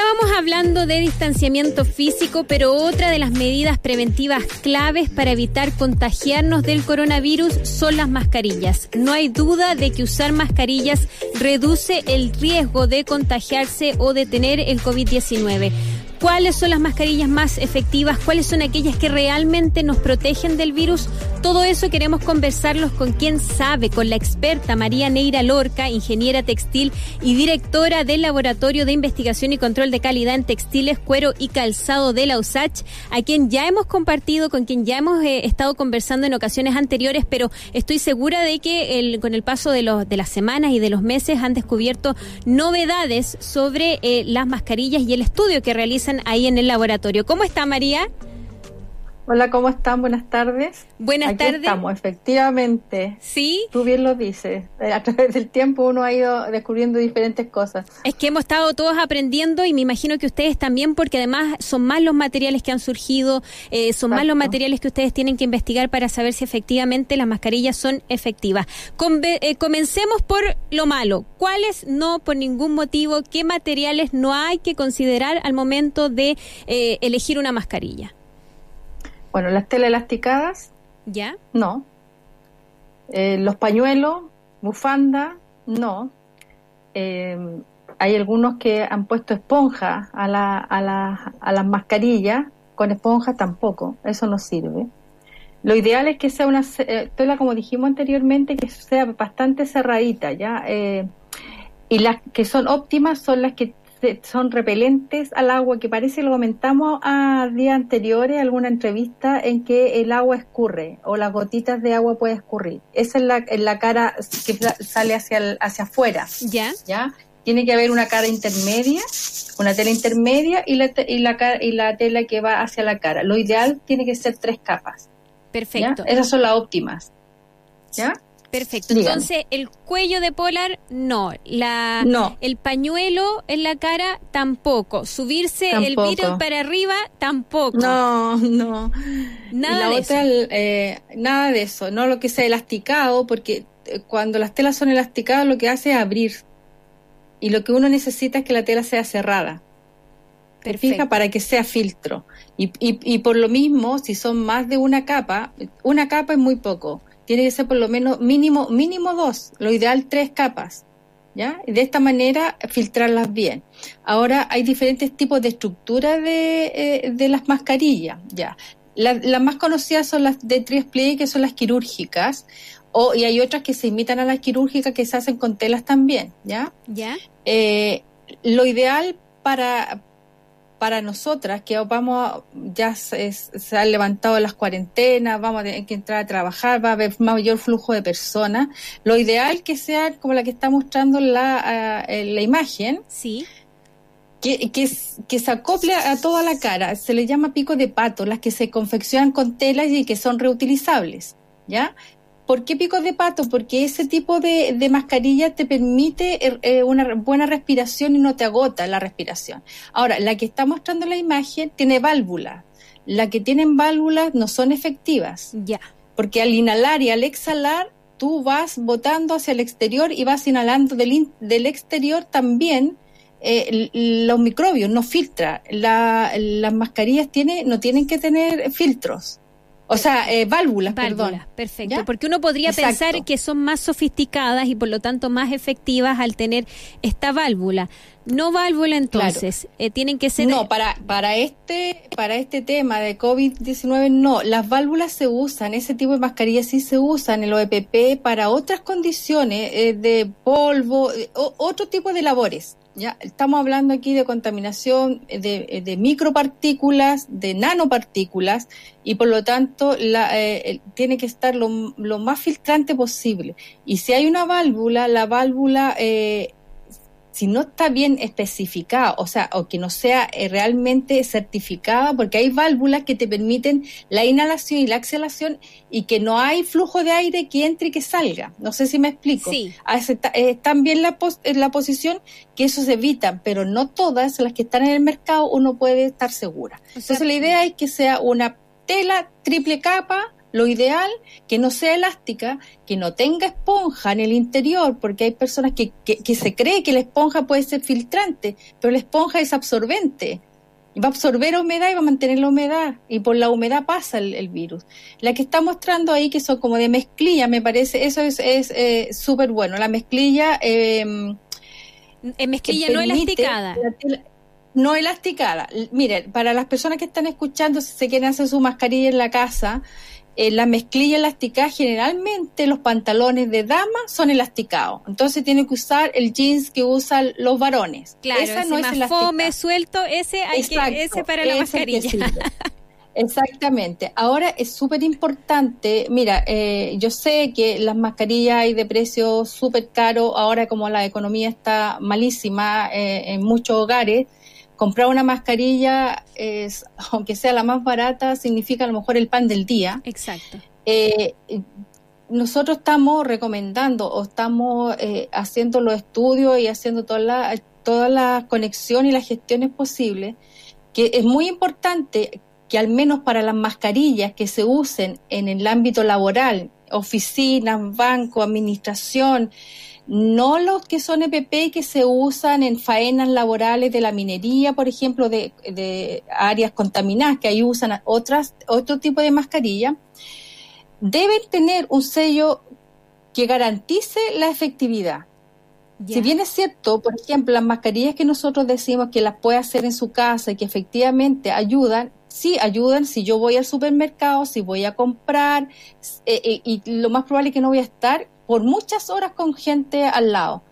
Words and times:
Estábamos 0.00 0.38
hablando 0.38 0.86
de 0.86 0.98
distanciamiento 0.98 1.84
físico, 1.84 2.44
pero 2.44 2.72
otra 2.72 3.10
de 3.10 3.18
las 3.18 3.32
medidas 3.32 3.78
preventivas 3.78 4.44
claves 4.62 5.10
para 5.10 5.32
evitar 5.32 5.76
contagiarnos 5.76 6.62
del 6.62 6.82
coronavirus 6.82 7.52
son 7.64 7.98
las 7.98 8.08
mascarillas. 8.08 8.88
No 8.96 9.12
hay 9.12 9.28
duda 9.28 9.74
de 9.74 9.90
que 9.90 10.02
usar 10.02 10.32
mascarillas 10.32 11.06
reduce 11.34 12.02
el 12.06 12.32
riesgo 12.32 12.86
de 12.86 13.04
contagiarse 13.04 13.94
o 13.98 14.14
de 14.14 14.24
tener 14.24 14.58
el 14.58 14.80
COVID-19 14.80 15.70
cuáles 16.20 16.56
son 16.56 16.70
las 16.70 16.80
mascarillas 16.80 17.28
más 17.28 17.58
efectivas, 17.58 18.18
cuáles 18.18 18.46
son 18.46 18.62
aquellas 18.62 18.96
que 18.96 19.08
realmente 19.08 19.82
nos 19.82 19.96
protegen 19.96 20.56
del 20.56 20.72
virus. 20.72 21.08
Todo 21.42 21.64
eso 21.64 21.88
queremos 21.88 22.22
conversarlos 22.22 22.92
con 22.92 23.12
quien 23.12 23.40
sabe, 23.40 23.88
con 23.88 24.10
la 24.10 24.16
experta 24.16 24.76
María 24.76 25.08
Neira 25.08 25.42
Lorca, 25.42 25.88
ingeniera 25.88 26.42
textil 26.42 26.92
y 27.22 27.34
directora 27.34 28.04
del 28.04 28.20
Laboratorio 28.20 28.84
de 28.84 28.92
Investigación 28.92 29.54
y 29.54 29.58
Control 29.58 29.90
de 29.90 30.00
Calidad 30.00 30.34
en 30.34 30.44
Textiles, 30.44 30.98
Cuero 30.98 31.32
y 31.38 31.48
Calzado 31.48 32.12
de 32.12 32.26
la 32.26 32.38
USACH, 32.38 32.82
a 33.10 33.22
quien 33.22 33.48
ya 33.48 33.66
hemos 33.66 33.86
compartido, 33.86 34.50
con 34.50 34.66
quien 34.66 34.84
ya 34.84 34.98
hemos 34.98 35.24
eh, 35.24 35.46
estado 35.46 35.74
conversando 35.74 36.26
en 36.26 36.34
ocasiones 36.34 36.76
anteriores, 36.76 37.24
pero 37.28 37.50
estoy 37.72 37.98
segura 37.98 38.42
de 38.42 38.58
que 38.58 39.18
con 39.22 39.34
el 39.34 39.42
paso 39.42 39.70
de, 39.70 39.82
las 39.82 40.28
semanas 40.28 40.72
y 40.72 40.78
de 40.78 40.90
los 40.90 41.00
meses 41.00 41.38
han 41.38 41.54
descubierto 41.54 42.14
novedades 42.44 43.38
sobre 43.40 43.98
eh, 44.02 44.24
las 44.26 44.46
mascarillas 44.46 45.02
y 45.02 45.14
el 45.14 45.22
estudio 45.22 45.62
que 45.62 45.72
realizan 46.10 46.22
ahí 46.26 46.46
en 46.46 46.58
el 46.58 46.66
laboratorio. 46.66 47.24
¿Cómo 47.24 47.44
está 47.44 47.66
María? 47.66 48.08
Hola, 49.26 49.50
¿cómo 49.50 49.68
están? 49.68 50.00
Buenas 50.00 50.28
tardes. 50.28 50.86
Buenas 50.98 51.30
Aquí 51.30 51.38
tardes. 51.38 51.60
Estamos, 51.60 51.92
efectivamente. 51.92 53.16
Sí. 53.20 53.66
Tú 53.70 53.84
bien 53.84 54.02
lo 54.02 54.14
dices. 54.14 54.64
Eh, 54.80 54.92
a 54.92 55.02
través 55.02 55.34
del 55.34 55.48
tiempo 55.48 55.86
uno 55.86 56.02
ha 56.02 56.12
ido 56.12 56.50
descubriendo 56.50 56.98
diferentes 56.98 57.46
cosas. 57.46 57.86
Es 58.02 58.14
que 58.14 58.28
hemos 58.28 58.40
estado 58.40 58.74
todos 58.74 58.98
aprendiendo 58.98 59.64
y 59.64 59.72
me 59.72 59.82
imagino 59.82 60.18
que 60.18 60.26
ustedes 60.26 60.58
también, 60.58 60.94
porque 60.94 61.18
además 61.18 61.54
son 61.60 61.82
más 61.82 62.02
los 62.02 62.14
materiales 62.14 62.62
que 62.62 62.72
han 62.72 62.80
surgido, 62.80 63.42
eh, 63.70 63.92
son 63.92 64.10
más 64.10 64.24
los 64.24 64.36
materiales 64.36 64.80
que 64.80 64.88
ustedes 64.88 65.12
tienen 65.12 65.36
que 65.36 65.44
investigar 65.44 65.90
para 65.90 66.08
saber 66.08 66.32
si 66.32 66.42
efectivamente 66.42 67.16
las 67.16 67.26
mascarillas 67.26 67.76
son 67.76 68.02
efectivas. 68.08 68.66
eh, 69.22 69.54
comencemos 69.56 70.22
por 70.22 70.42
lo 70.70 70.86
malo. 70.86 71.24
¿Cuáles 71.38 71.86
no, 71.86 72.18
por 72.18 72.36
ningún 72.36 72.74
motivo, 72.74 73.22
qué 73.22 73.44
materiales 73.44 74.12
no 74.12 74.34
hay 74.34 74.58
que 74.58 74.74
considerar 74.74 75.40
al 75.44 75.52
momento 75.52 76.08
de 76.08 76.36
eh, 76.66 76.98
elegir 77.00 77.38
una 77.38 77.52
mascarilla? 77.52 78.14
Bueno, 79.32 79.50
las 79.50 79.68
telas 79.68 79.88
elasticadas. 79.88 80.72
¿Ya? 81.06 81.36
No. 81.52 81.84
Eh, 83.12 83.38
los 83.38 83.56
pañuelos, 83.56 84.22
bufanda, 84.62 85.36
no. 85.66 86.10
Eh, 86.94 87.38
hay 87.98 88.16
algunos 88.16 88.56
que 88.56 88.86
han 88.88 89.04
puesto 89.04 89.34
esponja 89.34 90.08
a, 90.12 90.26
la, 90.26 90.58
a, 90.58 90.80
la, 90.80 91.34
a 91.40 91.52
las 91.52 91.66
mascarillas, 91.66 92.46
con 92.74 92.90
esponja 92.90 93.34
tampoco, 93.34 93.96
eso 94.04 94.26
no 94.26 94.38
sirve. 94.38 94.86
Lo 95.62 95.74
ideal 95.74 96.08
es 96.08 96.16
que 96.16 96.30
sea 96.30 96.46
una 96.46 96.62
eh, 96.78 97.10
tela, 97.14 97.36
como 97.36 97.54
dijimos 97.54 97.88
anteriormente, 97.88 98.56
que 98.56 98.70
sea 98.70 99.04
bastante 99.04 99.66
cerradita, 99.66 100.32
¿ya? 100.32 100.64
Eh, 100.66 101.06
y 101.90 101.98
las 101.98 102.22
que 102.32 102.46
son 102.46 102.68
óptimas 102.68 103.18
son 103.18 103.42
las 103.42 103.52
que 103.52 103.74
son 104.22 104.50
repelentes 104.50 105.30
al 105.34 105.50
agua, 105.50 105.78
que 105.78 105.88
parece 105.88 106.22
lo 106.22 106.30
comentamos 106.30 107.00
a 107.02 107.48
días 107.52 107.74
anteriores, 107.74 108.40
alguna 108.40 108.68
entrevista 108.68 109.40
en 109.40 109.64
que 109.64 110.00
el 110.00 110.12
agua 110.12 110.36
escurre 110.36 110.98
o 111.04 111.16
las 111.16 111.32
gotitas 111.32 111.82
de 111.82 111.94
agua 111.94 112.18
puede 112.18 112.34
escurrir. 112.34 112.80
Esa 112.92 113.18
es 113.18 113.24
la, 113.24 113.44
la 113.58 113.78
cara 113.78 114.14
que 114.46 114.58
sale 114.84 115.14
hacia, 115.14 115.38
el, 115.38 115.58
hacia 115.60 115.84
afuera. 115.84 116.26
Ya. 116.40 116.72
¿Ya? 116.86 117.14
Tiene 117.44 117.64
que 117.64 117.72
haber 117.72 117.90
una 117.90 118.06
cara 118.06 118.26
intermedia, 118.26 119.00
una 119.58 119.74
tela 119.74 119.90
intermedia 119.90 120.62
y 120.66 120.74
la, 120.74 120.92
y 121.06 121.18
la, 121.18 121.58
y 121.60 121.72
la 121.72 121.96
tela 121.96 122.24
que 122.24 122.40
va 122.40 122.60
hacia 122.60 122.84
la 122.84 122.98
cara. 122.98 123.22
Lo 123.22 123.36
ideal 123.36 123.80
tiene 123.84 124.04
que 124.04 124.14
ser 124.14 124.36
tres 124.36 124.58
capas. 124.62 125.08
Perfecto. 125.50 126.04
¿ya? 126.04 126.12
Esas 126.12 126.28
son 126.28 126.42
las 126.42 126.52
óptimas. 126.52 127.12
¿Ya? 127.92 128.12
Perfecto. 128.50 128.94
Dígame. 128.94 129.14
Entonces, 129.14 129.46
el 129.50 129.68
cuello 129.68 130.20
de 130.20 130.32
polar, 130.32 130.80
no. 130.90 131.32
La, 131.44 132.02
no. 132.04 132.36
El 132.40 132.56
pañuelo 132.56 133.44
en 133.46 133.62
la 133.62 133.76
cara, 133.76 134.20
tampoco. 134.32 135.06
Subirse 135.06 135.70
tampoco. 135.70 136.04
el 136.04 136.16
virus 136.16 136.38
para 136.38 136.60
arriba, 136.60 136.94
tampoco. 137.18 137.78
No, 137.78 138.36
no. 138.36 138.90
Nada 139.52 139.78
la 139.78 139.94
de 139.94 140.00
otra, 140.00 140.24
eso. 140.24 140.48
Eh, 140.50 141.00
nada 141.16 141.52
de 141.52 141.62
eso. 141.62 141.90
No 141.90 142.06
lo 142.06 142.18
que 142.18 142.28
sea 142.28 142.44
elasticado, 142.44 143.26
porque 143.26 143.64
eh, 143.86 144.00
cuando 144.06 144.38
las 144.38 144.52
telas 144.52 144.76
son 144.76 144.88
elasticadas, 144.88 145.46
lo 145.46 145.56
que 145.56 145.68
hace 145.68 145.92
es 145.92 145.96
abrir. 145.96 146.32
Y 147.38 147.50
lo 147.50 147.62
que 147.62 147.72
uno 147.72 147.88
necesita 147.88 148.40
es 148.40 148.44
que 148.44 148.52
la 148.52 148.64
tela 148.64 148.82
sea 148.82 149.04
cerrada. 149.04 149.62
Fija 150.78 151.08
para 151.08 151.30
que 151.30 151.40
sea 151.40 151.64
filtro. 151.64 152.26
Y, 152.58 152.72
y, 152.80 152.98
y 153.02 153.18
por 153.20 153.36
lo 153.36 153.48
mismo, 153.48 153.98
si 153.98 154.14
son 154.14 154.44
más 154.44 154.68
de 154.68 154.76
una 154.76 155.06
capa, 155.06 155.52
una 155.82 156.08
capa 156.08 156.34
es 156.34 156.38
muy 156.38 156.56
poco 156.56 157.00
tiene 157.30 157.44
que 157.44 157.52
ser 157.52 157.68
por 157.68 157.76
lo 157.76 157.86
menos 157.86 158.18
mínimo, 158.18 158.70
mínimo 158.70 159.14
dos, 159.14 159.52
lo 159.60 159.70
ideal 159.70 160.06
tres 160.06 160.30
capas, 160.30 160.84
¿ya? 161.36 161.62
Y 161.64 161.70
de 161.70 161.80
esta 161.80 162.00
manera 162.00 162.58
filtrarlas 162.68 163.32
bien. 163.32 163.62
Ahora 164.02 164.48
hay 164.50 164.64
diferentes 164.64 165.16
tipos 165.16 165.40
de 165.40 165.50
estructura 165.50 166.18
de, 166.18 166.72
eh, 166.74 167.10
de 167.12 167.28
las 167.28 167.46
mascarillas, 167.46 168.18
¿ya? 168.30 168.56
Las 168.96 169.24
la 169.24 169.38
más 169.38 169.54
conocidas 169.54 170.08
son 170.08 170.24
las 170.24 170.40
de 170.42 170.60
triple 170.62 171.16
que 171.16 171.28
son 171.28 171.42
las 171.42 171.52
quirúrgicas, 171.52 172.46
o, 172.90 173.14
y 173.14 173.22
hay 173.22 173.38
otras 173.38 173.62
que 173.62 173.74
se 173.74 173.86
imitan 173.86 174.18
a 174.18 174.24
las 174.24 174.40
quirúrgicas 174.40 174.92
que 174.92 175.06
se 175.06 175.16
hacen 175.16 175.36
con 175.36 175.56
telas 175.56 175.84
también, 175.84 176.32
¿ya? 176.42 176.72
¿Ya? 176.88 177.16
Eh, 177.44 178.02
lo 178.42 178.66
ideal 178.66 179.14
para, 179.44 180.02
para 180.80 181.02
nosotras 181.02 181.60
que 181.60 181.78
vamos 181.78 182.26
a, 182.26 182.42
ya 182.54 182.94
se, 182.94 183.30
se, 183.32 183.76
han 183.76 183.92
levantado 183.92 184.40
las 184.40 184.54
cuarentenas, 184.54 185.38
vamos 185.38 185.60
a 185.60 185.64
tener 185.64 185.84
que 185.84 185.92
entrar 185.92 186.20
a 186.20 186.26
trabajar, 186.26 186.82
va 186.82 186.88
a 186.88 186.92
haber 186.92 187.14
mayor 187.20 187.58
flujo 187.58 187.92
de 187.92 188.02
personas. 188.02 188.68
Lo 189.04 189.18
ideal 189.18 189.62
que 189.62 189.76
sea 189.76 190.14
como 190.18 190.32
la 190.32 190.42
que 190.42 190.48
está 190.48 190.70
mostrando 190.70 191.20
la, 191.20 192.06
uh, 192.08 192.34
la 192.34 192.40
imagen. 192.40 193.02
Sí. 193.08 193.44
Que, 194.40 194.70
que, 194.72 194.90
que, 195.28 195.38
se 195.38 195.50
acople 195.50 195.94
a 195.94 196.18
toda 196.18 196.42
la 196.42 196.58
cara. 196.58 196.96
Se 196.96 197.12
le 197.12 197.26
llama 197.26 197.52
pico 197.52 197.76
de 197.76 197.88
pato, 197.88 198.24
las 198.24 198.38
que 198.38 198.50
se 198.50 198.70
confeccionan 198.70 199.32
con 199.32 199.58
telas 199.58 199.88
y 199.88 200.06
que 200.06 200.16
son 200.16 200.38
reutilizables. 200.38 201.36
¿Ya? 201.66 201.94
¿Por 202.50 202.64
qué 202.64 202.74
picos 202.74 203.04
de 203.04 203.12
pato? 203.12 203.48
Porque 203.48 203.84
ese 203.84 204.08
tipo 204.08 204.40
de, 204.40 204.74
de 204.76 204.88
mascarilla 204.88 205.54
te 205.54 205.66
permite 205.66 206.58
eh, 206.62 206.82
una 206.82 207.14
buena 207.14 207.46
respiración 207.46 208.16
y 208.16 208.18
no 208.18 208.34
te 208.34 208.42
agota 208.42 208.88
la 208.88 208.98
respiración. 208.98 209.62
Ahora, 209.92 210.18
la 210.18 210.36
que 210.36 210.46
está 210.46 210.66
mostrando 210.66 211.06
la 211.06 211.16
imagen 211.16 211.70
tiene 211.70 212.00
válvulas. 212.00 212.64
Las 213.06 213.28
que 213.28 213.38
tienen 213.38 213.76
válvulas 213.76 214.34
no 214.34 214.48
son 214.48 214.72
efectivas. 214.72 215.52
Ya. 215.64 215.78
Porque 216.16 216.42
al 216.42 216.52
inhalar 216.52 217.02
y 217.02 217.10
al 217.10 217.22
exhalar, 217.22 217.92
tú 218.16 218.42
vas 218.42 218.78
botando 218.78 219.34
hacia 219.36 219.52
el 219.52 219.60
exterior 219.60 220.10
y 220.10 220.24
vas 220.24 220.48
inhalando 220.48 220.96
del, 220.96 221.28
del 221.38 221.66
exterior 221.66 222.24
también 222.24 222.96
eh, 223.40 223.90
los 224.26 224.40
microbios, 224.40 224.90
no 224.90 225.04
filtra. 225.04 225.62
La, 225.70 226.32
las 226.36 226.72
mascarillas 226.72 227.30
tiene, 227.30 227.62
no 227.62 227.78
tienen 227.78 228.08
que 228.08 228.18
tener 228.18 228.72
filtros. 228.72 229.39
O 229.92 229.96
sea, 229.96 230.32
eh, 230.32 230.44
válvulas, 230.44 230.94
válvulas, 230.94 231.30
perdón. 231.30 231.46
Perfecto, 231.56 231.96
¿Ya? 231.96 232.04
porque 232.04 232.28
uno 232.28 232.40
podría 232.40 232.68
Exacto. 232.70 232.88
pensar 232.90 233.24
que 233.24 233.36
son 233.36 233.58
más 233.58 233.80
sofisticadas 233.80 234.68
y 234.68 234.76
por 234.76 234.86
lo 234.86 235.00
tanto 235.00 235.30
más 235.30 235.52
efectivas 235.52 236.20
al 236.20 236.36
tener 236.36 236.64
esta 237.02 237.32
válvula. 237.32 237.90
No 238.24 238.52
válvula 238.52 238.96
entonces, 238.96 239.62
claro. 239.62 239.74
eh, 239.78 239.90
tienen 239.90 240.18
que 240.20 240.30
ser... 240.30 240.46
No, 240.46 240.68
para, 240.68 240.96
para, 241.08 241.34
este, 241.34 242.02
para 242.14 242.36
este 242.36 242.62
tema 242.62 243.00
de 243.00 243.18
COVID-19 243.18 244.12
no, 244.12 244.44
las 244.44 244.68
válvulas 244.68 245.10
se 245.10 245.26
usan, 245.26 245.74
ese 245.74 245.94
tipo 245.94 246.12
de 246.12 246.20
mascarillas 246.20 246.66
sí 246.66 246.80
se 246.80 247.00
usan 247.00 247.42
en 247.42 247.48
el 247.48 247.54
OEPP 247.54 248.22
para 248.22 248.48
otras 248.50 248.82
condiciones 248.82 249.72
eh, 249.74 249.94
de 249.94 250.30
polvo, 250.44 251.10
o, 251.34 251.54
otro 251.56 251.88
tipo 251.88 252.12
de 252.12 252.22
labores. 252.22 252.76
Ya 252.96 253.16
estamos 253.20 253.60
hablando 253.60 253.94
aquí 253.94 254.14
de 254.14 254.24
contaminación 254.24 255.24
de, 255.28 255.82
de 255.84 255.96
micropartículas, 255.96 257.26
de 257.28 257.54
nanopartículas 257.54 258.68
y 259.04 259.14
por 259.14 259.28
lo 259.28 259.44
tanto 259.44 259.96
la, 259.96 260.38
eh, 260.38 260.80
tiene 260.94 261.16
que 261.16 261.26
estar 261.26 261.54
lo, 261.54 261.94
lo, 261.96 262.18
más 262.18 262.40
filtrante 262.40 262.96
posible. 262.96 263.54
Y 263.84 263.98
si 263.98 264.12
hay 264.12 264.26
una 264.26 264.44
válvula, 264.44 265.06
la 265.06 265.26
válvula 265.26 265.94
eh, 265.98 266.52
si 267.32 267.46
no 267.46 267.60
está 267.60 267.88
bien 267.88 268.18
especificada, 268.20 269.14
o 269.18 269.26
sea, 269.26 269.50
o 269.52 269.68
que 269.68 269.78
no 269.78 269.90
sea 269.90 270.28
eh, 270.32 270.48
realmente 270.48 271.22
certificada, 271.24 272.12
porque 272.14 272.38
hay 272.38 272.50
válvulas 272.50 273.04
que 273.04 273.14
te 273.14 273.28
permiten 273.28 273.84
la 274.08 274.24
inhalación 274.24 274.80
y 274.80 274.86
la 274.86 274.96
exhalación 274.96 275.58
y 275.90 276.02
que 276.02 276.20
no 276.20 276.38
hay 276.38 276.62
flujo 276.62 277.04
de 277.04 277.12
aire 277.12 277.48
que 277.48 277.66
entre 277.66 277.88
y 277.88 277.90
que 277.90 278.02
salga. 278.02 278.52
No 278.58 278.72
sé 278.72 278.86
si 278.86 278.98
me 278.98 279.08
explico. 279.08 279.50
Sí. 279.50 279.72
Están 280.34 280.82
bien 280.82 281.02
la, 281.02 281.18
pos 281.18 281.40
en 281.44 281.60
la 281.60 281.70
posición 281.70 282.20
que 282.56 282.64
eso 282.64 282.82
se 282.82 282.94
evita, 282.94 283.42
pero 283.42 283.64
no 283.64 283.88
todas 283.88 284.40
las 284.40 284.52
que 284.52 284.62
están 284.62 284.82
en 284.82 284.92
el 284.92 285.00
mercado 285.00 285.48
uno 285.50 285.78
puede 285.78 286.06
estar 286.06 286.32
segura. 286.32 286.80
O 286.80 287.00
sea, 287.00 287.00
Entonces 287.00 287.26
la 287.26 287.34
idea 287.34 287.64
es 287.64 287.72
que 287.74 287.88
sea 287.88 288.20
una 288.20 288.56
tela 288.86 289.30
triple 289.44 289.80
capa 289.80 290.34
Lo 290.52 290.66
ideal, 290.66 291.10
que 291.48 291.58
no 291.58 291.70
sea 291.70 291.94
elástica, 291.94 292.58
que 292.86 292.96
no 292.96 293.14
tenga 293.14 293.46
esponja 293.46 294.12
en 294.12 294.20
el 294.20 294.32
interior, 294.32 294.98
porque 294.98 295.24
hay 295.24 295.30
personas 295.32 295.72
que, 295.72 295.92
que, 296.04 296.34
se 296.34 296.54
cree 296.54 296.82
que 296.82 296.92
la 296.92 297.00
esponja 297.00 297.46
puede 297.46 297.62
ser 297.62 297.82
filtrante, 297.82 298.56
pero 298.80 298.90
la 298.90 298.98
esponja 298.98 299.40
es 299.40 299.52
absorbente. 299.52 300.40
Va 300.96 301.06
a 301.06 301.10
absorber 301.10 301.56
humedad 301.56 301.88
y 301.90 301.94
va 301.94 302.00
a 302.00 302.02
mantener 302.02 302.40
la 302.40 302.48
humedad, 302.48 302.96
y 303.08 303.20
por 303.20 303.36
la 303.36 303.48
humedad 303.50 303.84
pasa 303.86 304.18
el, 304.18 304.48
virus. 304.48 304.84
La 305.20 305.34
que 305.34 305.42
está 305.42 305.60
mostrando 305.60 306.12
ahí, 306.12 306.30
que 306.30 306.40
son 306.40 306.58
como 306.58 306.76
de 306.76 306.88
mezclilla, 306.88 307.46
me 307.46 307.62
parece, 307.62 308.04
eso 308.04 308.20
es 308.20 309.16
súper 309.16 309.50
eh, 309.50 309.52
bueno. 309.52 309.76
La 309.76 309.88
mezclilla... 309.88 310.58
Eh, 310.60 311.36
en 312.36 312.50
mezclilla 312.50 312.90
no 312.90 313.00
elasticada 313.00 313.76
no 314.74 314.94
elasticada. 314.94 315.68
Mire, 315.92 316.28
para 316.32 316.52
las 316.52 316.66
personas 316.66 316.98
que 316.98 317.04
están 317.04 317.26
escuchando, 317.26 317.80
si 317.80 317.92
se 317.92 318.08
quieren 318.08 318.28
hacer 318.28 318.48
su 318.48 318.60
mascarilla 318.60 319.08
en 319.08 319.18
la 319.18 319.30
casa, 319.30 319.82
eh, 320.40 320.50
la 320.50 320.64
mezclilla 320.64 321.18
elástica, 321.18 321.68
generalmente 321.68 322.66
los 322.66 322.78
pantalones 322.78 323.50
de 323.50 323.62
dama 323.62 323.98
son 324.06 324.30
elasticados. 324.30 325.02
Entonces 325.06 325.44
tiene 325.44 325.66
que 325.66 325.74
usar 325.74 326.12
el 326.14 326.32
jeans 326.32 326.70
que 326.70 326.82
usan 326.82 327.34
los 327.36 327.58
varones. 327.58 328.16
Claro, 328.22 328.40
Esa 328.40 328.64
no 328.64 328.78
es 328.78 329.06
fome, 329.06 329.52
suelto, 329.52 330.02
ese 330.02 330.44
hay 330.44 330.62
que, 330.62 331.04
ese 331.04 331.24
para 331.24 331.44
la 331.44 331.56
mascarilla. 331.56 332.00
Exactamente. 333.14 334.12
Ahora 334.16 334.48
es 334.48 334.72
súper 334.72 335.02
importante, 335.02 336.06
mira, 336.08 336.42
eh, 336.46 336.94
yo 336.96 337.10
sé 337.10 337.52
que 337.54 337.78
las 337.78 337.96
mascarillas 337.96 338.62
hay 338.62 338.72
de 338.72 338.86
precio 338.86 339.44
súper 339.44 339.90
caro, 339.90 340.38
ahora 340.38 340.66
como 340.68 340.88
la 340.88 341.04
economía 341.04 341.50
está 341.50 341.98
malísima 342.00 342.88
eh, 342.94 343.34
en 343.34 343.42
muchos 343.42 343.76
hogares, 343.76 344.26
comprar 344.80 345.08
una 345.08 345.22
mascarilla, 345.22 346.24
es, 346.36 346.86
aunque 347.12 347.36
sea 347.36 347.52
la 347.52 347.62
más 347.62 347.84
barata, 347.84 348.34
significa 348.34 348.84
a 348.84 348.86
lo 348.86 348.94
mejor 348.94 349.18
el 349.18 349.28
pan 349.28 349.46
del 349.46 349.66
día. 349.66 350.00
Exacto. 350.04 350.56
Eh, 350.86 351.34
nosotros 352.30 352.78
estamos 352.78 353.26
recomendando 353.26 354.10
o 354.10 354.22
estamos 354.22 354.96
eh, 354.98 355.28
haciendo 355.32 355.82
los 355.82 355.92
estudios 355.92 356.58
y 356.58 356.66
haciendo 356.66 357.04
todas 357.04 357.22
las 357.22 357.62
toda 357.82 358.08
la 358.08 358.46
conexiones 358.48 359.10
y 359.10 359.12
las 359.12 359.28
gestiones 359.28 359.70
posibles, 359.70 360.36
que 360.94 361.10
es 361.12 361.24
muy 361.24 361.48
importante 361.48 362.40
que 362.68 362.78
al 362.78 362.88
menos 362.88 363.20
para 363.20 363.42
las 363.42 363.54
mascarillas 363.54 364.32
que 364.32 364.46
se 364.46 364.64
usen 364.64 365.18
en 365.28 365.48
el 365.48 365.66
ámbito 365.66 366.04
laboral, 366.04 366.70
oficinas, 366.90 367.78
banco, 367.96 368.42
administración, 368.42 369.50
no 370.10 370.58
los 370.58 370.84
que 370.86 370.98
son 370.98 371.22
EPP 371.22 371.72
que 371.72 371.84
se 371.84 372.04
usan 372.04 372.64
en 372.64 372.80
faenas 372.80 373.28
laborales 373.28 373.92
de 373.92 374.00
la 374.00 374.10
minería, 374.10 374.72
por 374.72 374.88
ejemplo, 374.88 375.28
de, 375.28 376.24
áreas 376.36 376.72
contaminadas, 376.72 377.38
que 377.38 377.46
ahí 377.46 377.62
usan 377.62 378.02
otras, 378.02 378.56
otro 378.66 378.98
tipo 378.98 379.20
de 379.20 379.30
mascarilla, 379.30 379.94
deben 381.00 381.40
tener 381.48 381.86
un 381.90 382.02
sello 382.02 382.60
que 383.32 383.46
garantice 383.46 384.18
la 384.36 384.50
efectividad. 384.50 385.26
Si 386.04 386.20
bien 386.20 386.40
es 386.40 386.48
cierto, 386.48 387.00
por 387.00 387.14
ejemplo, 387.14 387.54
las 387.54 387.62
mascarillas 387.62 388.16
que 388.16 388.24
nosotros 388.24 388.66
decimos 388.66 389.10
que 389.12 389.20
las 389.20 389.36
puede 389.36 389.58
hacer 389.58 389.84
en 389.84 389.92
su 389.92 390.10
casa 390.10 390.50
y 390.50 390.56
que 390.56 390.64
efectivamente 390.64 391.52
ayudan, 391.52 392.10
sí 392.26 392.58
ayudan 392.58 393.06
si 393.06 393.22
yo 393.22 393.38
voy 393.38 393.56
al 393.58 393.64
supermercado, 393.64 394.44
si 394.44 394.60
voy 394.60 394.86
a 394.86 394.96
comprar, 394.96 395.68
eh, 396.26 396.40
eh, 396.42 396.60
y 396.64 396.82
lo 396.84 397.10
más 397.10 397.26
probable 397.26 397.50
es 397.50 397.54
que 397.54 397.60
no 397.60 397.68
voy 397.68 397.78
a 397.78 397.82
estar 397.82 398.26
por 398.50 398.64
muchas 398.64 399.10
horas 399.10 399.30
con 399.36 399.54
gente 399.54 400.06
al 400.06 400.32
lado. 400.32 400.64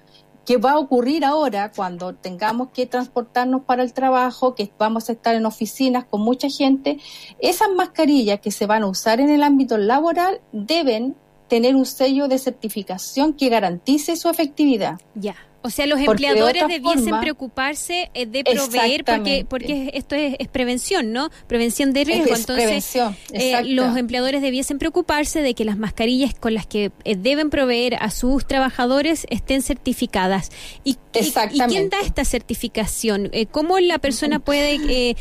¿Qué 0.44 0.56
va 0.56 0.72
a 0.72 0.78
ocurrir 0.78 1.24
ahora 1.24 1.70
cuando 1.70 2.12
tengamos 2.12 2.70
que 2.70 2.86
transportarnos 2.86 3.62
para 3.62 3.84
el 3.84 3.92
trabajo, 3.92 4.56
que 4.56 4.68
vamos 4.76 5.08
a 5.08 5.12
estar 5.12 5.36
en 5.36 5.46
oficinas 5.46 6.04
con 6.04 6.22
mucha 6.22 6.48
gente? 6.48 6.98
Esas 7.38 7.68
mascarillas 7.70 8.40
que 8.40 8.50
se 8.50 8.66
van 8.66 8.82
a 8.82 8.88
usar 8.88 9.20
en 9.20 9.30
el 9.30 9.44
ámbito 9.44 9.78
laboral 9.78 10.40
deben 10.50 11.14
tener 11.46 11.76
un 11.76 11.86
sello 11.86 12.26
de 12.26 12.38
certificación 12.38 13.32
que 13.32 13.48
garantice 13.48 14.16
su 14.16 14.28
efectividad. 14.28 15.00
Ya. 15.14 15.36
O 15.68 15.70
sea, 15.70 15.86
los 15.86 16.00
empleadores 16.00 16.66
debiesen 16.66 17.20
preocuparse 17.20 18.10
eh, 18.14 18.24
de 18.24 18.42
proveer, 18.42 19.04
porque, 19.04 19.44
porque 19.46 19.90
esto 19.92 20.14
es, 20.14 20.34
prevención, 20.48 21.12
¿no? 21.12 21.28
Prevención 21.46 21.92
de 21.92 22.04
riesgo. 22.04 22.34
Entonces, 22.34 22.96
eh, 23.34 23.62
los 23.64 23.94
empleadores 23.98 24.40
debiesen 24.40 24.78
preocuparse 24.78 25.42
de 25.42 25.52
que 25.52 25.66
las 25.66 25.76
mascarillas 25.76 26.32
con 26.32 26.54
las 26.54 26.66
que 26.66 26.90
eh, 27.04 27.16
deben 27.16 27.50
proveer 27.50 27.96
a 27.96 28.08
sus 28.08 28.46
trabajadores 28.46 29.26
estén 29.28 29.60
certificadas. 29.60 30.52
¿Y, 30.84 30.96
y, 31.12 31.60
quién 31.68 31.90
da 31.90 32.00
esta 32.00 32.24
certificación? 32.24 33.30
¿Cómo 33.50 33.78
la 33.78 33.98
persona 33.98 34.38
puede 34.38 35.16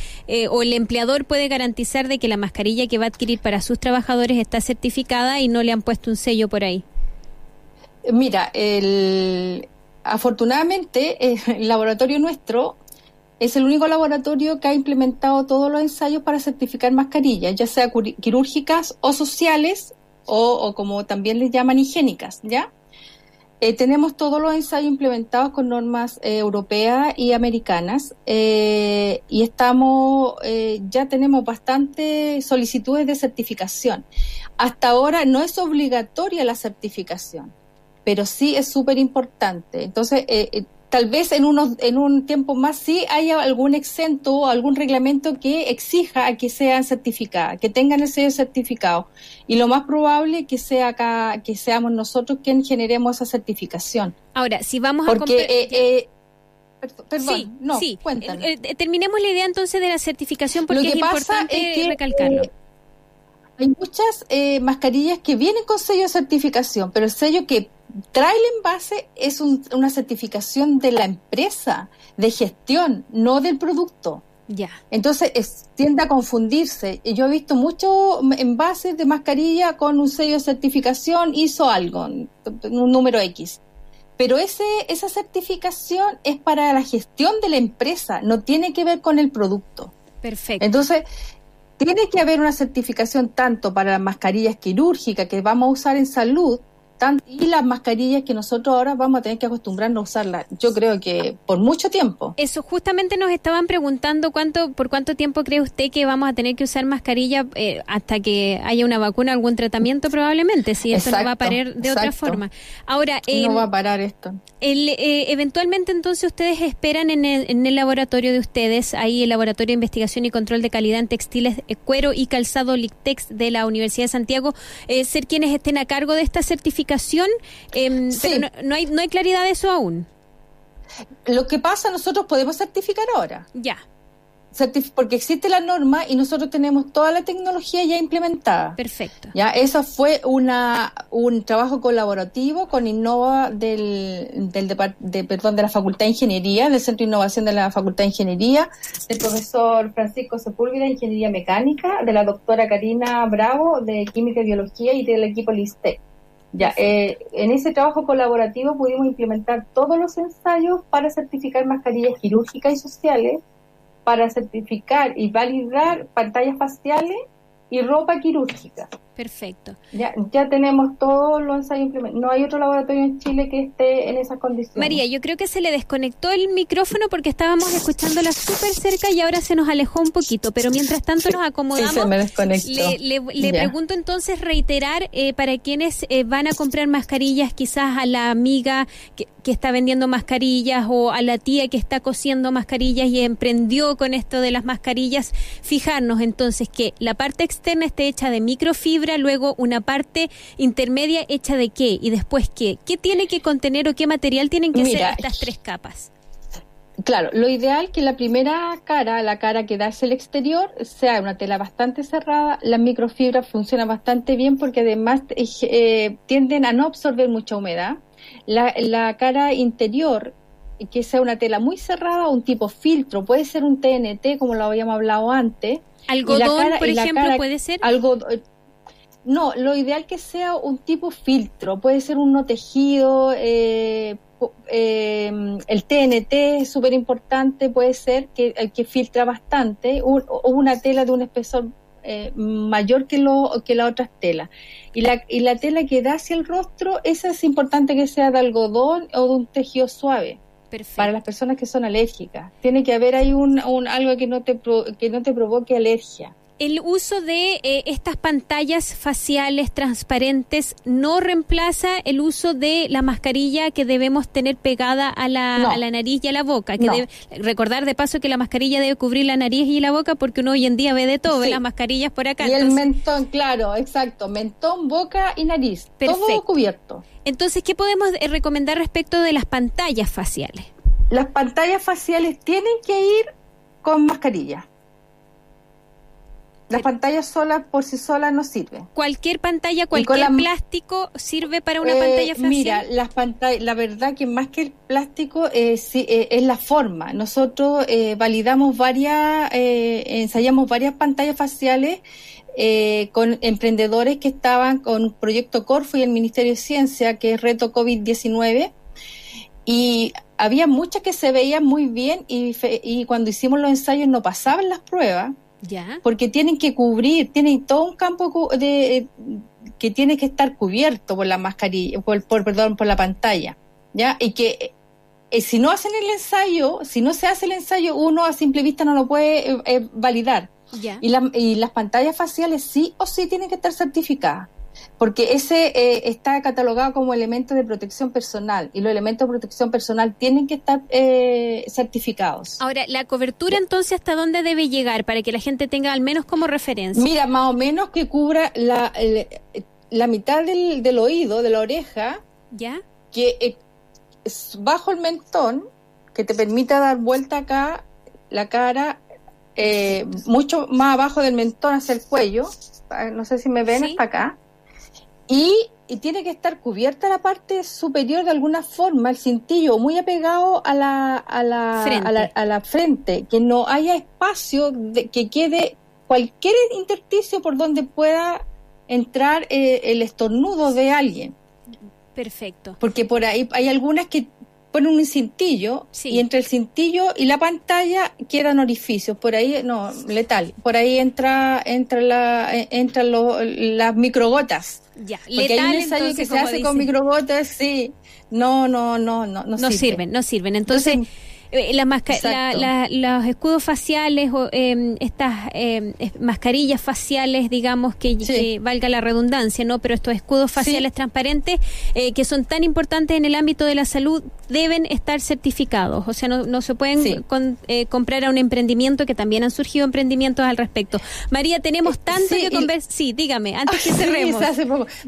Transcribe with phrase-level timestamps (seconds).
[0.50, 3.79] o el empleador puede garantizar de que la mascarilla que va a adquirir para sus
[3.79, 6.85] trabajadores está certificada y no le han puesto un sello por ahí?
[8.13, 9.67] Mira, el
[10.07, 12.77] afortunadamente, eh, el laboratorio nuestro
[13.39, 17.92] es el único laboratorio que ha implementado todos los ensayos para certificar mascarillas, ya sea
[18.19, 19.94] quirúrgicas o sociales
[20.25, 22.74] o, como también les llaman higiénicas, ¿ya?
[23.62, 30.36] Eh, tenemos todos los ensayos implementados con normas eh, europeas y americanas y estamos,
[30.89, 34.06] ya tenemos bastantes solicitudes de certificación.
[34.57, 37.53] Hasta ahora no es obligatoria la certificación
[38.07, 39.83] pero sí es súper importante.
[39.83, 44.33] Entonces, eh, eh, tal vez en, unos, en un tiempo más sí haya algún exento
[44.33, 49.09] o algún reglamento que exija que sean certificadas, que tengan el sello certificado.
[49.45, 54.15] Y lo más probable que sea acá, que seamos nosotros quien generemos esa certificación.
[54.33, 55.15] Ahora, si vamos a...
[55.15, 56.07] Porque, eh,
[57.10, 58.00] Perdón, sí, no, sí.
[58.77, 62.44] terminemos la idea entonces de la certificación porque es importante recalcarlo.
[63.57, 64.25] hay muchas
[64.62, 67.69] mascarillas que vienen con sello de certificación, pero el sello que
[68.11, 74.23] trae el envase es una certificación de la empresa de gestión, no del producto.
[74.47, 74.69] Ya.
[74.91, 77.01] Entonces tiende a confundirse.
[77.03, 82.91] Yo he visto muchos envases de mascarilla con un sello de certificación, hizo algo, un
[82.91, 83.62] número X.
[84.17, 89.01] Pero ese, esa certificación es para la gestión de la empresa, no tiene que ver
[89.01, 89.91] con el producto.
[90.22, 90.65] Perfecto.
[90.65, 91.03] Entonces,
[91.77, 96.07] tiene que haber una certificación tanto para las mascarillas quirúrgicas que vamos a usar en
[96.07, 96.60] salud,
[97.27, 101.00] y las mascarillas que nosotros ahora vamos a tener que acostumbrarnos a usarlas, yo creo
[101.00, 102.34] que por mucho tiempo.
[102.38, 106.56] Eso, justamente nos estaban preguntando cuánto, por cuánto tiempo cree usted que vamos a tener
[106.56, 111.24] que usar mascarilla eh, hasta que haya una vacuna, algún tratamiento probablemente, si esto no
[111.24, 112.50] va a parar de otra forma.
[112.86, 114.34] Ahora, no va a parar esto.
[114.60, 119.30] El, eh, eventualmente entonces ustedes esperan en el, en el laboratorio de ustedes, ahí el
[119.30, 123.51] Laboratorio de Investigación y Control de Calidad en Textiles, eh, Cuero y Calzado Lictex de
[123.51, 124.56] la Universidad de Santiago,
[125.06, 126.87] ser quienes estén a cargo de esta certificación
[127.74, 130.08] Em, pero no, hay, no hay claridad de eso aún.
[131.25, 133.48] Lo que pasa, nosotros podemos certificar ahora.
[133.53, 133.77] Ya.
[134.96, 138.75] porque existe la norma y nosotros tenemos toda la tecnología ya implementada.
[138.75, 139.29] Perfecto.
[139.36, 145.70] Ya, eso fue una un trabajo colaborativo con Innova del, del de, perdón, de la
[145.70, 148.70] Facultad de Ingeniería, del Centro de Innovación de la Facultad de Ingeniería,
[149.08, 154.46] del profesor Francisco Sepúlveda de Ingeniería Mecánica, de la doctora Karina Bravo de Química y
[154.46, 156.00] Biología y del equipo LISTEC.
[156.54, 162.74] Ya, eh, en ese trabajo colaborativo pudimos implementar todos los ensayos para certificar mascarillas quirúrgicas
[162.74, 163.42] y sociales
[164.04, 167.18] para certificar y validar pantallas faciales
[167.70, 168.88] y ropa quirúrgica.
[169.17, 169.75] Perfecto.
[169.93, 172.21] Ya, ya tenemos todos los ensayos implementados.
[172.21, 174.77] No hay otro laboratorio en Chile que esté en esas condiciones.
[174.77, 179.19] María, yo creo que se le desconectó el micrófono porque estábamos escuchándola súper cerca y
[179.21, 181.95] ahora se nos alejó un poquito, pero mientras tanto nos acomodamos.
[181.95, 182.69] se me desconectó.
[183.00, 188.05] Le, le, pregunto entonces reiterar eh, para quienes eh, van a comprar mascarillas, quizás a
[188.05, 193.07] la amiga que, que está vendiendo mascarillas o a la tía que está cosiendo mascarillas
[193.07, 195.33] y emprendió con esto de las mascarillas,
[195.63, 201.55] fijarnos entonces que la parte externa esté hecha de microfibra luego una parte intermedia hecha
[201.55, 202.77] de qué y después qué.
[202.85, 206.11] ¿Qué tiene que contener o qué material tienen que ser estas tres capas?
[207.03, 211.21] Claro, lo ideal que la primera cara, la cara que da hacia el exterior, sea
[211.21, 212.57] una tela bastante cerrada.
[212.63, 217.97] Las microfibras funcionan bastante bien porque además eh, tienden a no absorber mucha humedad.
[218.47, 220.33] La, la cara interior,
[220.89, 224.63] que sea una tela muy cerrada, un tipo filtro, puede ser un TNT como lo
[224.63, 225.79] habíamos hablado antes.
[226.07, 227.79] Algodón, por ejemplo, puede ser.
[227.83, 228.17] Algo,
[229.27, 234.15] no, lo ideal que sea un tipo filtro, puede ser un no tejido, eh,
[234.72, 240.79] eh, el TNT es súper importante, puede ser que, eh, que filtra bastante, o una
[240.79, 241.67] tela de un espesor
[242.36, 244.50] mayor que, lo, que la otra tela.
[244.93, 248.31] Y la, y la tela que da hacia el rostro, esa es importante que sea
[248.31, 250.39] de algodón o de un tejido suave.
[250.96, 252.53] Para las personas que son alérgicas.
[252.62, 254.60] Tiene que haber ahí un, un algo que no, te
[254.98, 261.97] que no te provoque alergia el uso de eh, estas pantallas faciales transparentes no reemplaza
[262.03, 266.27] el uso de la mascarilla que debemos tener pegada a la, a la nariz y
[266.27, 266.77] a la boca.
[266.77, 270.41] Que recordar de paso que la mascarilla debe cubrir la nariz y la boca porque
[270.41, 272.47] uno hoy en día ve de todo, ve las mascarillas por acá.
[272.47, 277.03] Y el mentón, claro, exacto, mentón, boca y nariz, todo cubierto.
[277.25, 280.65] Entonces, ¿qué podemos eh, recomendar respecto de las pantallas faciales?
[281.09, 283.25] Las pantallas faciales tienen que ir
[283.81, 284.67] con mascarilla.
[286.69, 288.88] Las pantallas solas por sí solas no sirven.
[288.93, 292.50] ¿Cualquier pantalla, cualquier plástico sirve para una eh, pantalla facial?
[292.50, 297.13] Mira, las pantallas, la verdad que más que el plástico eh, eh, es la forma.
[297.13, 297.86] Nosotros
[298.17, 302.01] validamos varias, ensayamos varias pantallas faciales
[303.13, 307.71] con emprendedores que estaban con Proyecto Corfo y el Ministerio de Ciencia, que es Reto
[307.71, 308.74] COVID-19.
[309.63, 314.21] Y había muchas que se veían muy bien y, y cuando hicimos los ensayos no
[314.21, 315.31] pasaban las pruebas
[316.03, 319.07] porque tienen que cubrir, tienen todo un campo de,
[319.79, 323.57] que tiene que estar cubierto por la mascarilla, por, perdón, por la pantalla,
[323.93, 324.17] ¿ya?
[324.19, 324.73] Y que
[325.31, 328.63] eh, si no hacen el ensayo, si no se hace el ensayo, uno a simple
[328.63, 330.49] vista no lo puede eh, eh, validar.
[331.01, 334.49] Y, y las pantallas faciales sí o sí tienen que estar certificadas
[334.98, 339.69] porque ese eh, está catalogado como elemento de protección personal y los elementos de protección
[339.69, 342.60] personal tienen que estar eh, certificados.
[342.62, 346.25] Ahora, ¿la cobertura entonces hasta dónde debe llegar para que la gente tenga al menos
[346.25, 347.03] como referencia?
[347.03, 348.91] Mira, más o menos que cubra la,
[349.89, 352.81] la, mitad del, del, oído, de la oreja, ¿ya?
[353.12, 353.57] Que
[354.24, 355.65] es bajo el mentón,
[356.13, 357.84] que te permita dar vuelta acá
[358.29, 359.00] la cara,
[359.55, 362.50] eh, mucho más abajo del mentón hacia el cuello,
[362.89, 364.38] ah, no sé si me ven hasta acá
[365.27, 365.69] y,
[366.01, 370.74] tiene que estar cubierta la parte superior de alguna forma, el cintillo muy apegado a
[370.74, 372.31] la, a la, frente.
[372.36, 378.46] A la, frente, que no haya espacio de, que quede cualquier intersticio por donde pueda
[378.89, 381.36] entrar eh, el estornudo de alguien.
[382.13, 382.75] Perfecto.
[382.79, 384.27] Porque por ahí hay algunas que
[384.71, 389.17] ponen un cintillo y entre el cintillo y la pantalla quedan orificios.
[389.17, 390.53] Por ahí, no, letal.
[390.63, 394.83] Por ahí entra, entra la, eh, entran las microgotas.
[395.05, 397.91] Ya, Porque hay un ensayo que se hace con microgotas, sí.
[398.29, 400.12] No, no, no, no, no, no sirven.
[400.12, 400.97] No sirven, entonces
[401.51, 409.01] eh, la los escudos faciales o em, estas em, mascarillas faciales, digamos, que, valga la
[409.01, 409.80] redundancia, ¿no?
[409.80, 411.60] Pero estos escudos faciales transparentes
[411.96, 416.08] eh, que son tan importantes en el ámbito de la salud deben estar certificados.
[416.08, 417.25] O sea, no, no se pueden
[417.68, 421.00] eh, comprar a un emprendimiento que también han surgido emprendimientos al respecto.
[421.30, 422.92] María, tenemos tanto que conversar.
[422.92, 424.42] Sí, dígame, antes que cerremos.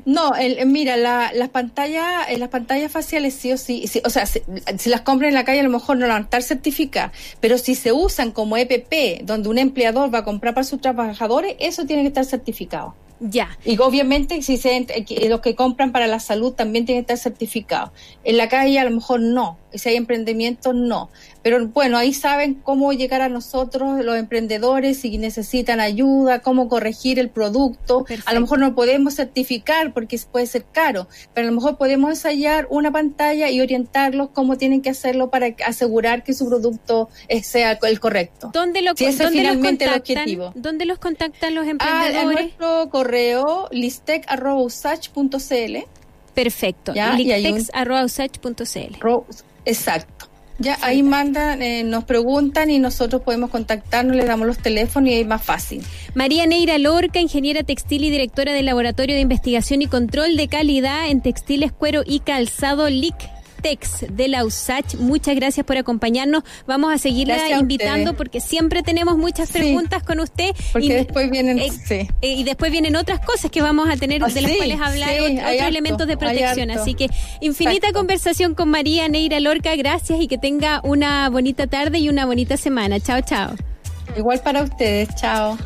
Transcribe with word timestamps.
No, 0.05 0.33
mira, 0.65 0.97
las 0.97 1.49
pantallas 1.49 2.29
las 2.37 2.49
pantallas 2.49 2.91
faciales 2.91 3.33
sí 3.33 3.51
o 3.51 3.57
sí, 3.57 3.85
o 4.03 4.09
sea, 4.09 4.25
si, 4.25 4.41
las 4.85 5.01
compran 5.01 5.29
en 5.29 5.35
la 5.35 5.43
calle 5.43 5.59
a 5.59 5.63
lo 5.63 5.69
mejor 5.69 5.97
no 5.97 6.07
las 6.07 6.17
estar 6.29 6.43
certificadas. 6.43 7.11
Pero 7.39 7.57
si 7.57 7.73
se 7.73 7.91
usan 7.91 8.31
como 8.31 8.55
EPP, 8.55 9.23
donde 9.23 9.49
un 9.49 9.57
empleador 9.57 10.13
va 10.13 10.19
a 10.19 10.23
comprar 10.23 10.53
para 10.53 10.63
sus 10.63 10.79
trabajadores, 10.79 11.55
eso 11.59 11.85
tiene 11.85 12.03
que 12.03 12.09
estar 12.09 12.25
certificado. 12.25 12.93
Ya. 13.19 13.57
Y 13.65 13.77
obviamente 13.79 14.41
si 14.41 14.57
se, 14.57 14.85
los 15.27 15.41
que 15.41 15.55
compran 15.55 15.91
para 15.91 16.07
la 16.07 16.19
salud 16.19 16.53
también 16.53 16.85
tienen 16.85 17.03
que 17.03 17.13
estar 17.13 17.31
certificados. 17.31 17.91
En 18.23 18.37
la 18.37 18.47
calle 18.47 18.79
a 18.79 18.85
lo 18.85 18.91
mejor 18.91 19.19
no, 19.19 19.57
si 19.73 19.89
hay 19.89 19.95
emprendimientos 19.95 20.75
no. 20.75 21.09
Pero 21.41 21.67
bueno, 21.67 21.97
ahí 21.97 22.13
saben 22.13 22.55
cómo 22.55 22.91
llegar 22.93 23.21
a 23.21 23.29
nosotros 23.29 24.03
los 24.03 24.17
emprendedores 24.17 24.99
si 24.99 25.17
necesitan 25.17 25.79
ayuda, 25.79 26.39
cómo 26.39 26.67
corregir 26.67 27.19
el 27.19 27.29
producto. 27.29 28.05
A 28.25 28.33
lo 28.33 28.41
mejor 28.41 28.59
no 28.59 28.75
podemos 28.75 29.15
certificar 29.15 29.93
porque 29.93 30.19
puede 30.31 30.47
ser 30.47 30.65
caro, 30.71 31.07
pero 31.33 31.47
a 31.47 31.51
lo 31.51 31.55
mejor 31.55 31.77
podemos 31.77 32.09
ensayar 32.09 32.67
una 32.69 32.91
pantalla 32.91 33.49
y 33.49 33.61
orientarlos 33.61 34.29
cómo 34.31 34.57
tienen 34.57 34.81
que 34.81 34.89
hacerlo 34.89 35.29
para 35.29 35.55
asegurar 35.65 36.23
que 36.23 36.33
su 36.33 36.47
producto 36.47 37.09
sea 37.41 37.79
el 37.81 37.99
correcto. 37.99 38.51
¿Dónde 38.53 38.81
lo, 38.81 38.95
si 38.95 39.05
ese 39.05 39.25
es 39.25 39.31
finalmente 39.31 39.85
el 39.85 39.93
objetivo. 39.93 40.51
¿Dónde 40.55 40.85
los 40.85 40.99
contactan 40.99 41.55
los 41.55 41.67
emprendedores? 41.67 42.15
Ah, 42.15 42.21
en 42.21 42.31
nuestro 42.31 42.89
correo 42.89 43.67
listec.usach.cl 43.71 45.77
Perfecto. 46.33 46.93
Listex.usach.cl 46.93 48.99
Exacto. 49.69 50.27
Ya 50.57 50.77
ahí 50.81 51.03
mandan, 51.03 51.61
eh, 51.61 51.83
nos 51.85 52.03
preguntan 52.03 52.69
y 52.69 52.79
nosotros 52.79 53.21
podemos 53.21 53.49
contactarnos, 53.49 54.13
les 54.17 54.27
damos 54.27 54.45
los 54.45 54.57
teléfonos 54.57 55.09
y 55.09 55.13
es 55.13 55.25
más 55.25 55.41
fácil. 55.41 55.81
María 56.15 56.45
Neira 56.47 56.77
Lorca, 56.77 57.21
ingeniera 57.21 57.63
textil 57.63 58.03
y 58.03 58.09
directora 58.09 58.51
del 58.51 58.65
Laboratorio 58.65 59.15
de 59.15 59.21
Investigación 59.21 59.81
y 59.81 59.87
Control 59.87 60.35
de 60.35 60.49
Calidad 60.49 61.07
en 61.09 61.21
Textiles, 61.21 61.71
Cuero 61.71 62.01
y 62.05 62.19
Calzado 62.19 62.89
LIC 62.89 63.15
Tex 63.61 64.05
de 64.09 64.27
la 64.27 64.45
USACH. 64.45 64.95
Muchas 64.95 65.35
gracias 65.35 65.65
por 65.65 65.77
acompañarnos. 65.77 66.43
Vamos 66.67 66.93
a 66.93 66.97
seguirla 66.97 67.57
invitando 67.57 68.15
porque 68.15 68.41
siempre 68.41 68.83
tenemos 68.83 69.17
muchas 69.17 69.51
preguntas 69.51 70.03
con 70.03 70.19
usted. 70.19 70.55
Porque 70.71 70.87
y, 70.87 70.89
después 70.89 71.29
vienen 71.29 71.59
eh, 71.59 71.71
eh, 71.89 72.07
y 72.21 72.43
después 72.43 72.71
vienen 72.71 72.95
otras 72.95 73.19
cosas 73.19 73.51
que 73.51 73.61
vamos 73.61 73.89
a 73.89 73.97
tener 73.97 74.21
de 74.23 74.41
las 74.41 74.51
cuales 74.51 74.79
hablar, 74.81 75.09
otros 75.21 75.67
elementos 75.67 76.07
de 76.07 76.17
protección. 76.17 76.71
Así 76.71 76.93
que 76.93 77.07
infinita 77.41 77.91
conversación 77.93 78.55
con 78.55 78.69
María 78.69 79.07
Neira 79.07 79.39
Lorca. 79.39 79.75
Gracias 79.75 80.19
y 80.19 80.27
que 80.27 80.37
tenga 80.37 80.81
una 80.83 81.29
bonita 81.29 81.67
tarde 81.67 81.99
y 81.99 82.09
una 82.09 82.25
bonita 82.25 82.57
semana. 82.57 82.99
Chao, 82.99 83.21
chao. 83.21 83.51
Igual 84.17 84.41
para 84.41 84.63
ustedes. 84.63 85.09
Chao. 85.15 85.57